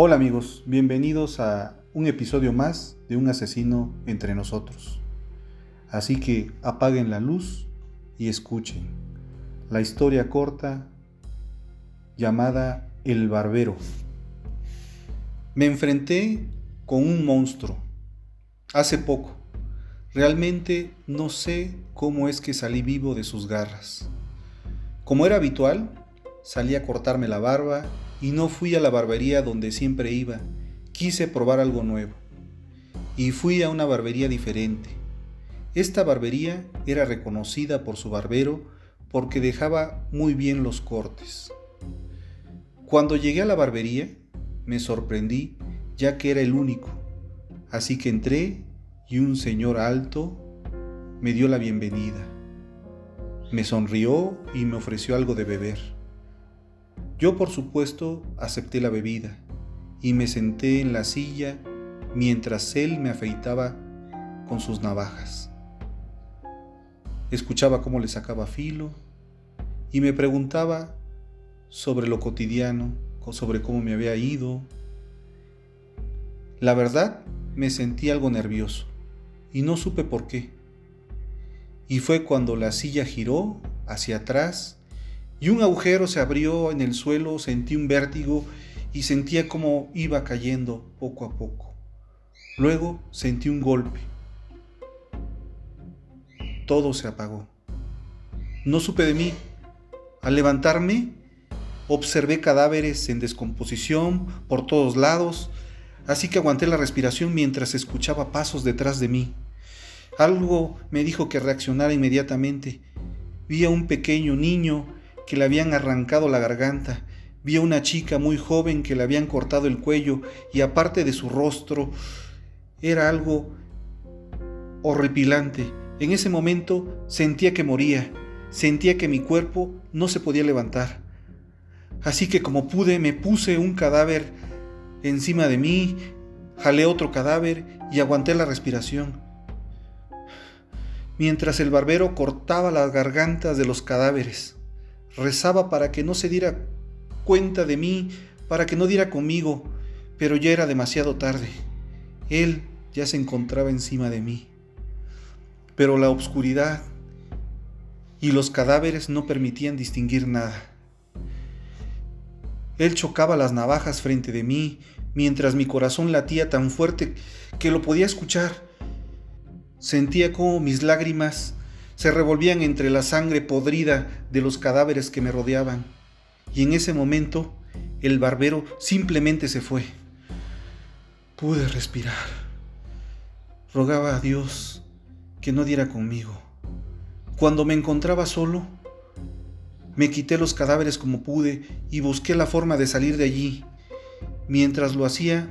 Hola 0.00 0.14
amigos, 0.14 0.62
bienvenidos 0.64 1.40
a 1.40 1.74
un 1.92 2.06
episodio 2.06 2.52
más 2.52 2.96
de 3.08 3.16
Un 3.16 3.26
asesino 3.26 3.92
entre 4.06 4.32
nosotros. 4.36 5.00
Así 5.90 6.20
que 6.20 6.52
apaguen 6.62 7.10
la 7.10 7.18
luz 7.18 7.66
y 8.16 8.28
escuchen 8.28 8.86
la 9.70 9.80
historia 9.80 10.30
corta 10.30 10.86
llamada 12.16 12.92
El 13.02 13.28
Barbero. 13.28 13.74
Me 15.56 15.66
enfrenté 15.66 16.46
con 16.86 17.02
un 17.02 17.26
monstruo 17.26 17.76
hace 18.74 18.98
poco. 18.98 19.34
Realmente 20.14 20.94
no 21.08 21.28
sé 21.28 21.74
cómo 21.92 22.28
es 22.28 22.40
que 22.40 22.54
salí 22.54 22.82
vivo 22.82 23.16
de 23.16 23.24
sus 23.24 23.48
garras. 23.48 24.08
Como 25.02 25.26
era 25.26 25.34
habitual, 25.34 25.90
salí 26.44 26.76
a 26.76 26.86
cortarme 26.86 27.26
la 27.26 27.40
barba 27.40 27.84
y 28.20 28.32
no 28.32 28.48
fui 28.48 28.74
a 28.74 28.80
la 28.80 28.90
barbería 28.90 29.42
donde 29.42 29.72
siempre 29.72 30.12
iba. 30.12 30.40
Quise 30.92 31.28
probar 31.28 31.60
algo 31.60 31.82
nuevo. 31.82 32.14
Y 33.16 33.30
fui 33.30 33.62
a 33.62 33.70
una 33.70 33.84
barbería 33.84 34.28
diferente. 34.28 34.90
Esta 35.74 36.02
barbería 36.02 36.64
era 36.86 37.04
reconocida 37.04 37.84
por 37.84 37.96
su 37.96 38.10
barbero 38.10 38.62
porque 39.10 39.40
dejaba 39.40 40.06
muy 40.12 40.34
bien 40.34 40.62
los 40.62 40.80
cortes. 40.80 41.52
Cuando 42.86 43.16
llegué 43.16 43.42
a 43.42 43.46
la 43.46 43.54
barbería, 43.54 44.08
me 44.64 44.80
sorprendí 44.80 45.56
ya 45.96 46.16
que 46.18 46.30
era 46.30 46.40
el 46.40 46.52
único. 46.52 46.88
Así 47.70 47.98
que 47.98 48.08
entré 48.08 48.64
y 49.08 49.18
un 49.18 49.36
señor 49.36 49.78
alto 49.78 50.36
me 51.20 51.32
dio 51.32 51.48
la 51.48 51.58
bienvenida. 51.58 52.26
Me 53.52 53.64
sonrió 53.64 54.38
y 54.54 54.64
me 54.64 54.76
ofreció 54.76 55.16
algo 55.16 55.34
de 55.34 55.44
beber. 55.44 55.97
Yo 57.18 57.36
por 57.36 57.50
supuesto 57.50 58.22
acepté 58.36 58.80
la 58.80 58.90
bebida 58.90 59.36
y 60.00 60.12
me 60.12 60.26
senté 60.26 60.80
en 60.80 60.92
la 60.92 61.04
silla 61.04 61.58
mientras 62.14 62.76
él 62.76 63.00
me 63.00 63.10
afeitaba 63.10 63.76
con 64.48 64.60
sus 64.60 64.82
navajas. 64.82 65.50
Escuchaba 67.30 67.82
cómo 67.82 68.00
le 68.00 68.08
sacaba 68.08 68.46
filo 68.46 68.90
y 69.90 70.00
me 70.00 70.12
preguntaba 70.12 70.94
sobre 71.68 72.08
lo 72.08 72.20
cotidiano, 72.20 72.94
sobre 73.32 73.62
cómo 73.62 73.80
me 73.80 73.92
había 73.92 74.16
ido. 74.16 74.62
La 76.60 76.74
verdad, 76.74 77.20
me 77.54 77.70
sentí 77.70 78.10
algo 78.10 78.30
nervioso 78.30 78.86
y 79.52 79.62
no 79.62 79.76
supe 79.76 80.04
por 80.04 80.26
qué. 80.26 80.50
Y 81.88 82.00
fue 82.00 82.24
cuando 82.24 82.56
la 82.56 82.72
silla 82.72 83.04
giró 83.04 83.60
hacia 83.86 84.18
atrás 84.18 84.78
y 85.40 85.50
un 85.50 85.62
agujero 85.62 86.06
se 86.06 86.20
abrió 86.20 86.70
en 86.70 86.80
el 86.80 86.94
suelo, 86.94 87.38
sentí 87.38 87.76
un 87.76 87.88
vértigo 87.88 88.44
y 88.92 89.02
sentía 89.02 89.48
como 89.48 89.90
iba 89.94 90.24
cayendo 90.24 90.84
poco 90.98 91.24
a 91.24 91.36
poco. 91.36 91.74
Luego 92.56 93.00
sentí 93.10 93.48
un 93.48 93.60
golpe. 93.60 94.00
Todo 96.66 96.92
se 96.92 97.06
apagó. 97.06 97.46
No 98.64 98.80
supe 98.80 99.04
de 99.04 99.14
mí. 99.14 99.32
Al 100.22 100.34
levantarme, 100.34 101.12
observé 101.86 102.40
cadáveres 102.40 103.08
en 103.08 103.20
descomposición 103.20 104.26
por 104.48 104.66
todos 104.66 104.96
lados, 104.96 105.50
así 106.06 106.28
que 106.28 106.38
aguanté 106.38 106.66
la 106.66 106.76
respiración 106.76 107.32
mientras 107.32 107.74
escuchaba 107.74 108.32
pasos 108.32 108.64
detrás 108.64 108.98
de 108.98 109.08
mí. 109.08 109.34
Algo 110.18 110.76
me 110.90 111.04
dijo 111.04 111.28
que 111.28 111.38
reaccionara 111.38 111.92
inmediatamente. 111.92 112.80
Vi 113.48 113.64
a 113.64 113.70
un 113.70 113.86
pequeño 113.86 114.34
niño 114.34 114.97
que 115.28 115.36
le 115.36 115.44
habían 115.44 115.74
arrancado 115.74 116.28
la 116.30 116.38
garganta, 116.38 117.04
vi 117.44 117.56
a 117.56 117.60
una 117.60 117.82
chica 117.82 118.18
muy 118.18 118.38
joven 118.38 118.82
que 118.82 118.96
le 118.96 119.02
habían 119.02 119.26
cortado 119.26 119.66
el 119.66 119.78
cuello 119.78 120.22
y 120.54 120.62
aparte 120.62 121.04
de 121.04 121.12
su 121.12 121.28
rostro 121.28 121.90
era 122.80 123.10
algo 123.10 123.50
horripilante. 124.82 125.70
En 126.00 126.12
ese 126.12 126.30
momento 126.30 127.04
sentía 127.08 127.52
que 127.52 127.62
moría, 127.62 128.10
sentía 128.48 128.96
que 128.96 129.06
mi 129.06 129.20
cuerpo 129.20 129.70
no 129.92 130.08
se 130.08 130.18
podía 130.18 130.44
levantar. 130.44 131.00
Así 132.02 132.28
que 132.28 132.40
como 132.40 132.66
pude 132.66 132.98
me 132.98 133.12
puse 133.12 133.58
un 133.58 133.74
cadáver 133.74 134.32
encima 135.02 135.46
de 135.46 135.58
mí, 135.58 135.96
jalé 136.56 136.86
otro 136.86 137.12
cadáver 137.12 137.64
y 137.92 138.00
aguanté 138.00 138.34
la 138.34 138.46
respiración. 138.46 139.20
Mientras 141.18 141.60
el 141.60 141.68
barbero 141.68 142.14
cortaba 142.14 142.70
las 142.70 142.92
gargantas 142.92 143.58
de 143.58 143.66
los 143.66 143.82
cadáveres. 143.82 144.57
Rezaba 145.16 145.68
para 145.70 145.90
que 145.92 146.04
no 146.04 146.14
se 146.14 146.28
diera 146.28 146.66
cuenta 147.24 147.64
de 147.64 147.76
mí, 147.76 148.10
para 148.48 148.66
que 148.66 148.76
no 148.76 148.86
diera 148.86 149.10
conmigo, 149.10 149.64
pero 150.16 150.36
ya 150.36 150.50
era 150.50 150.66
demasiado 150.66 151.16
tarde. 151.16 151.48
Él 152.30 152.62
ya 152.92 153.06
se 153.06 153.16
encontraba 153.16 153.70
encima 153.70 154.10
de 154.10 154.20
mí. 154.20 154.48
Pero 155.76 155.98
la 155.98 156.10
oscuridad 156.10 156.82
y 158.20 158.32
los 158.32 158.50
cadáveres 158.50 159.08
no 159.08 159.26
permitían 159.26 159.76
distinguir 159.76 160.26
nada. 160.26 160.70
Él 162.78 162.94
chocaba 162.94 163.36
las 163.36 163.52
navajas 163.52 164.02
frente 164.02 164.32
de 164.32 164.42
mí, 164.42 164.80
mientras 165.14 165.54
mi 165.54 165.66
corazón 165.66 166.12
latía 166.12 166.48
tan 166.48 166.70
fuerte 166.70 167.14
que 167.58 167.70
lo 167.70 167.82
podía 167.82 168.06
escuchar. 168.06 168.52
Sentía 169.78 170.32
como 170.32 170.60
mis 170.60 170.82
lágrimas 170.82 171.54
se 171.98 172.12
revolvían 172.12 172.62
entre 172.62 172.90
la 172.90 173.02
sangre 173.02 173.40
podrida 173.40 174.06
de 174.30 174.40
los 174.40 174.56
cadáveres 174.56 175.10
que 175.10 175.20
me 175.20 175.32
rodeaban. 175.32 175.84
Y 176.54 176.62
en 176.62 176.72
ese 176.72 176.94
momento 176.94 177.52
el 178.00 178.20
barbero 178.20 178.64
simplemente 178.78 179.48
se 179.48 179.60
fue. 179.60 179.82
Pude 181.34 181.66
respirar. 181.66 182.14
Rogaba 183.74 184.14
a 184.14 184.20
Dios 184.20 184.84
que 185.40 185.50
no 185.50 185.64
diera 185.64 185.88
conmigo. 185.88 186.40
Cuando 187.36 187.64
me 187.64 187.74
encontraba 187.74 188.26
solo, 188.26 188.64
me 189.96 190.08
quité 190.08 190.38
los 190.38 190.54
cadáveres 190.54 190.98
como 190.98 191.24
pude 191.24 191.66
y 191.90 191.98
busqué 191.98 192.36
la 192.36 192.46
forma 192.46 192.76
de 192.76 192.86
salir 192.86 193.16
de 193.16 193.24
allí. 193.24 193.64
Mientras 194.46 194.94
lo 194.94 195.04
hacía, 195.04 195.48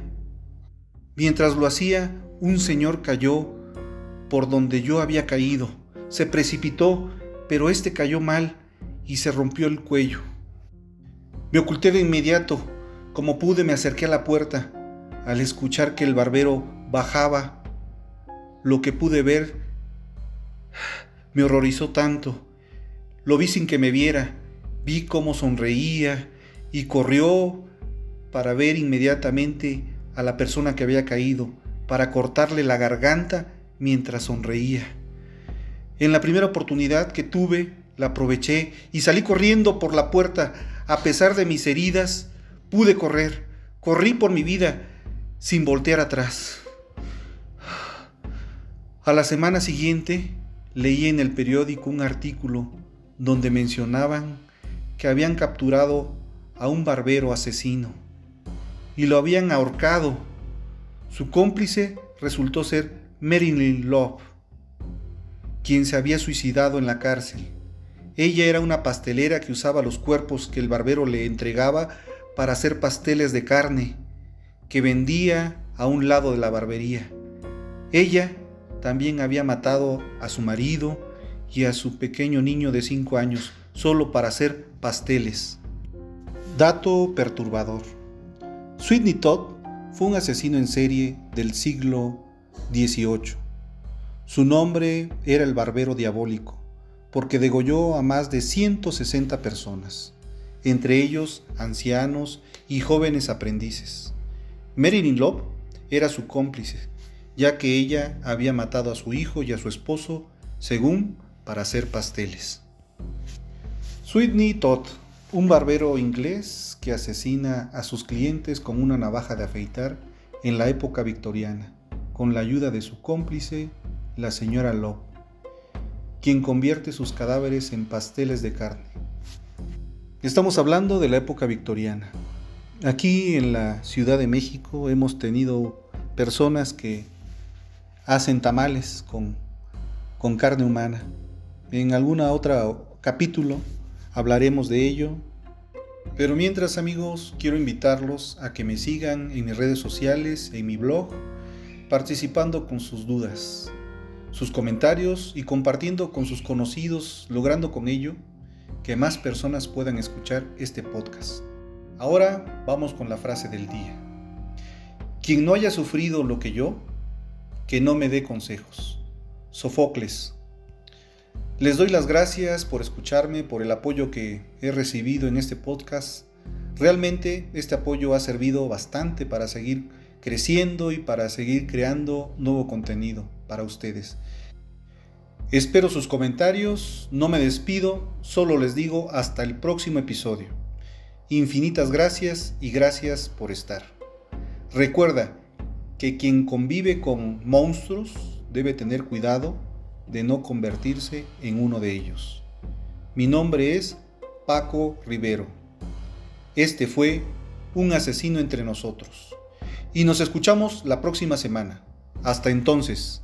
mientras 1.18 1.58
lo 1.58 1.66
hacía, 1.66 2.22
un 2.40 2.58
señor 2.58 3.02
cayó 3.02 3.54
por 4.30 4.50
donde 4.50 4.82
yo 4.82 5.02
había 5.02 5.26
caído 5.26 5.86
se 6.09 6.25
precipitó, 6.25 7.09
pero 7.48 7.69
este 7.69 7.94
cayó 7.94 8.19
mal 8.19 8.56
y 9.06 9.18
se 9.18 9.31
rompió 9.31 9.68
el 9.68 9.81
cuello. 9.81 10.21
Me 11.51 11.59
oculté 11.59 11.92
de 11.92 12.01
inmediato. 12.01 12.59
Como 13.13 13.39
pude 13.39 13.63
me 13.63 13.74
acerqué 13.74 14.06
a 14.06 14.09
la 14.09 14.24
puerta. 14.24 14.71
Al 15.25 15.42
escuchar 15.42 15.95
que 15.95 16.04
el 16.04 16.13
barbero 16.13 16.63
bajaba, 16.92 17.63
lo 18.63 18.81
que 18.81 18.94
pude 18.94 19.21
ver 19.21 19.56
me 21.33 21.44
horrorizó 21.44 21.89
tanto. 21.89 22.45
Lo 23.24 23.38
vi 23.38 23.48
sin 23.48 23.68
que 23.68 23.77
me 23.77 23.92
viera. 23.92 24.36
Vi 24.86 25.06
cómo 25.06 25.33
sonreía 25.33 26.30
y 26.71 26.86
corrió 26.86 27.63
para 28.31 28.54
ver 28.54 28.77
inmediatamente 28.77 29.83
a 30.15 30.24
la 30.24 30.38
persona 30.38 30.75
que 30.75 30.83
había 30.83 31.06
caído, 31.06 31.50
para 31.88 32.12
cortarle 32.12 32.63
la 32.63 32.77
garganta 32.77 33.48
mientras 33.80 34.24
sonreía. 34.24 34.88
En 36.00 36.12
la 36.12 36.22
primera 36.22 36.46
oportunidad 36.46 37.12
que 37.12 37.24
tuve, 37.24 37.74
la 37.98 38.08
aproveché 38.08 38.74
y 38.92 39.02
salí 39.02 39.24
corriendo 39.24 39.80
por 39.80 39.94
la 39.96 40.12
puerta. 40.12 40.54
A 40.86 41.04
pesar 41.04 41.36
de 41.36 41.46
mis 41.46 41.66
heridas, 41.68 42.30
pude 42.70 42.96
correr. 42.96 43.46
Corrí 43.80 44.14
por 44.14 44.32
mi 44.32 44.44
vida 44.44 44.84
sin 45.40 45.66
voltear 45.66 46.00
atrás. 46.00 46.60
A 49.04 49.14
la 49.14 49.24
semana 49.24 49.62
siguiente 49.62 50.32
leí 50.74 51.08
en 51.08 51.20
el 51.20 51.32
periódico 51.32 51.90
un 51.90 52.02
artículo 52.02 52.72
donde 53.18 53.50
mencionaban 53.50 54.38
que 54.98 55.08
habían 55.08 55.36
capturado 55.36 56.14
a 56.56 56.68
un 56.68 56.84
barbero 56.84 57.32
asesino 57.32 57.94
y 58.96 59.06
lo 59.06 59.18
habían 59.18 59.52
ahorcado. 59.52 60.18
Su 61.10 61.30
cómplice 61.30 61.98
resultó 62.20 62.64
ser 62.64 62.92
Marilyn 63.22 63.90
Love, 63.90 64.22
quien 65.68 65.86
se 65.86 65.98
había 65.98 66.18
suicidado 66.18 66.78
en 66.78 66.86
la 66.86 66.98
cárcel. 66.98 67.46
Ella 68.16 68.46
era 68.46 68.62
una 68.62 68.84
pastelera 68.84 69.42
que 69.42 69.52
usaba 69.52 69.81
los 69.81 70.00
cuerpos 70.00 70.48
que 70.48 70.62
el 70.62 70.69
barbero 70.69 71.06
le 71.06 71.25
entregaba 71.25 71.90
para 72.38 72.54
hacer 72.54 72.80
pasteles 72.80 73.34
de 73.34 73.44
carne, 73.44 73.98
que 74.69 74.80
vendía 74.80 75.62
a 75.75 75.86
un 75.86 76.08
lado 76.08 76.31
de 76.31 76.38
la 76.38 76.50
barbería. 76.50 77.12
Ella 77.92 78.31
también 78.81 79.19
había 79.19 79.44
matado 79.44 80.02
a 80.22 80.30
su 80.30 80.42
marido 80.42 80.98
y 81.54 81.66
a 81.66 81.74
su 81.74 81.98
pequeño 81.98 82.42
niño 82.42 82.72
de 82.72 82.81
5 82.81 83.18
años 83.18 83.52
solo 83.74 84.14
para 84.14 84.30
hacer 84.30 84.68
pasteles. 84.80 85.60
Dato 86.58 87.12
perturbador. 87.14 87.81
Sweeney 88.78 89.16
Todd 89.16 89.58
fue 89.92 90.08
un 90.08 90.16
asesino 90.16 90.58
en 90.58 90.68
serie 90.68 91.18
del 91.36 91.54
siglo 91.54 92.24
XVIII. 92.72 93.47
Su 94.28 94.44
nombre 94.44 95.08
era 95.24 95.46
el 95.46 95.54
Barbero 95.54 95.96
Diabólico, 95.96 96.60
porque 97.12 97.40
degolló 97.40 97.96
a 97.96 98.02
más 98.02 98.30
de 98.30 98.42
160 98.42 99.42
personas, 99.42 100.16
entre 100.66 101.02
ellos 101.02 101.44
ancianos 101.58 102.42
y 102.68 102.82
jóvenes 102.82 103.30
aprendices. 103.30 104.14
Marilyn 104.76 105.18
Love 105.18 105.44
era 105.90 106.10
su 106.10 106.28
cómplice, 106.28 106.90
ya 107.38 107.58
que 107.58 107.78
ella 107.78 108.20
había 108.22 108.52
matado 108.52 108.92
a 108.92 108.96
su 108.96 109.14
hijo 109.14 109.44
y 109.44 109.54
a 109.54 109.58
su 109.58 109.70
esposo, 109.70 110.28
según 110.60 111.16
para 111.46 111.62
hacer 111.62 111.88
pasteles. 111.88 112.62
Sweeney 114.04 114.56
Todd, 114.56 114.88
un 115.32 115.48
barbero 115.48 115.98
inglés 115.98 116.78
que 116.82 116.92
asesina 116.92 117.70
a 117.74 117.82
sus 117.82 118.04
clientes 118.04 118.60
con 118.60 118.84
una 118.84 118.98
navaja 118.98 119.38
de 119.38 119.46
afeitar 119.46 119.98
en 120.44 120.58
la 120.58 120.68
época 120.68 121.02
victoriana, 121.02 121.72
con 122.12 122.34
la 122.34 122.42
ayuda 122.42 122.72
de 122.72 122.82
su 122.82 123.02
cómplice, 123.02 123.70
la 124.18 124.31
señora 124.31 124.74
Love, 124.74 124.98
quien 126.22 126.42
convierte 126.42 126.92
sus 126.92 127.14
cadáveres 127.14 127.72
en 127.72 127.86
pasteles 127.86 128.42
de 128.42 128.52
carne. 128.52 128.86
Estamos 130.24 130.58
hablando 130.58 131.00
de 131.00 131.08
la 131.08 131.18
época 131.18 131.46
victoriana. 131.46 132.10
Aquí 132.84 133.36
en 133.36 133.54
la 133.54 133.84
Ciudad 133.84 134.18
de 134.18 134.25
México 134.25 134.90
hemos 134.90 135.19
tenido 135.19 135.88
personas 136.16 136.74
que 136.74 137.06
hacen 138.06 138.42
tamales 138.42 139.06
con, 139.08 139.36
con 140.18 140.36
carne 140.36 140.66
humana. 140.66 141.04
En 141.72 141.94
alguna 141.94 142.31
otra 142.31 142.75
capítulo 143.02 143.60
hablaremos 144.14 144.68
de 144.68 144.88
ello. 144.88 145.12
Pero 146.16 146.36
mientras 146.36 146.80
amigos, 146.80 147.36
quiero 147.38 147.56
invitarlos 147.56 148.40
a 148.42 148.52
que 148.52 148.64
me 148.64 148.78
sigan 148.78 149.30
en 149.30 149.46
mis 149.46 149.58
redes 149.58 149.78
sociales, 149.78 150.52
en 150.56 150.66
mi 150.66 150.75
blog, 150.75 151.10
participando 151.90 152.66
con 152.66 152.80
sus 152.80 153.06
dudas, 153.06 153.72
sus 154.32 154.52
comentarios 154.52 155.34
y 155.36 155.44
compartiendo 155.44 156.12
con 156.12 156.26
sus 156.26 156.42
conocidos, 156.42 157.28
logrando 157.30 157.72
con 157.72 157.88
ello 157.88 158.16
que 158.84 158.96
más 158.96 159.18
personas 159.18 159.68
puedan 159.68 159.98
escuchar 159.98 160.46
este 160.58 160.84
podcast. 160.84 161.44
Ahora 161.98 162.64
vamos 162.66 162.94
con 162.94 163.10
la 163.10 163.18
frase 163.18 163.50
del 163.50 163.68
día. 163.68 163.96
Quien 165.22 165.46
no 165.46 165.54
haya 165.54 165.72
sufrido 165.72 166.24
lo 166.24 166.40
que 166.40 166.52
yo, 166.52 166.78
que 167.68 167.82
no 167.82 167.96
me 167.96 168.10
dé 168.10 168.24
consejos. 168.24 169.00
Sofocles. 169.52 170.34
Les 171.60 171.78
doy 171.78 171.90
las 171.90 172.06
gracias 172.06 172.66
por 172.66 172.82
escucharme, 172.82 173.44
por 173.44 173.62
el 173.62 173.72
apoyo 173.72 174.12
que 174.12 174.42
he 174.62 174.72
recibido 174.72 175.28
en 175.28 175.38
este 175.38 175.56
podcast. 175.56 176.26
Realmente 176.76 177.50
este 177.54 177.76
apoyo 177.76 178.14
ha 178.14 178.20
servido 178.20 178.68
bastante 178.70 179.26
para 179.26 179.48
seguir 179.48 179.90
creciendo 180.22 180.92
y 180.92 181.00
para 181.00 181.30
seguir 181.30 181.66
creando 181.66 182.34
nuevo 182.38 182.68
contenido 182.68 183.37
para 183.48 183.64
ustedes. 183.64 184.18
Espero 185.52 185.90
sus 185.90 186.08
comentarios, 186.08 187.08
no 187.12 187.30
me 187.30 187.40
despido, 187.40 188.14
solo 188.22 188.58
les 188.58 188.76
digo 188.76 189.10
hasta 189.12 189.44
el 189.44 189.56
próximo 189.58 190.00
episodio. 190.00 190.48
Infinitas 191.30 191.92
gracias 191.92 192.56
y 192.60 192.72
gracias 192.72 193.30
por 193.30 193.52
estar. 193.52 193.84
Recuerda, 194.74 195.38
que 195.98 196.18
quien 196.18 196.46
convive 196.46 197.02
con 197.02 197.42
monstruos 197.44 198.14
debe 198.52 198.74
tener 198.74 199.06
cuidado 199.06 199.56
de 200.08 200.24
no 200.24 200.44
convertirse 200.44 201.26
en 201.42 201.62
uno 201.62 201.80
de 201.80 201.92
ellos. 201.92 202.44
Mi 203.16 203.28
nombre 203.28 203.76
es 203.76 203.98
Paco 204.46 204.98
Rivero. 205.06 205.48
Este 206.56 206.88
fue 206.88 207.24
un 207.74 207.94
asesino 207.94 208.40
entre 208.40 208.64
nosotros. 208.64 209.36
Y 209.94 210.04
nos 210.04 210.19
escuchamos 210.19 210.83
la 210.86 211.02
próxima 211.02 211.36
semana. 211.36 211.83
Hasta 212.24 212.50
entonces. 212.52 213.24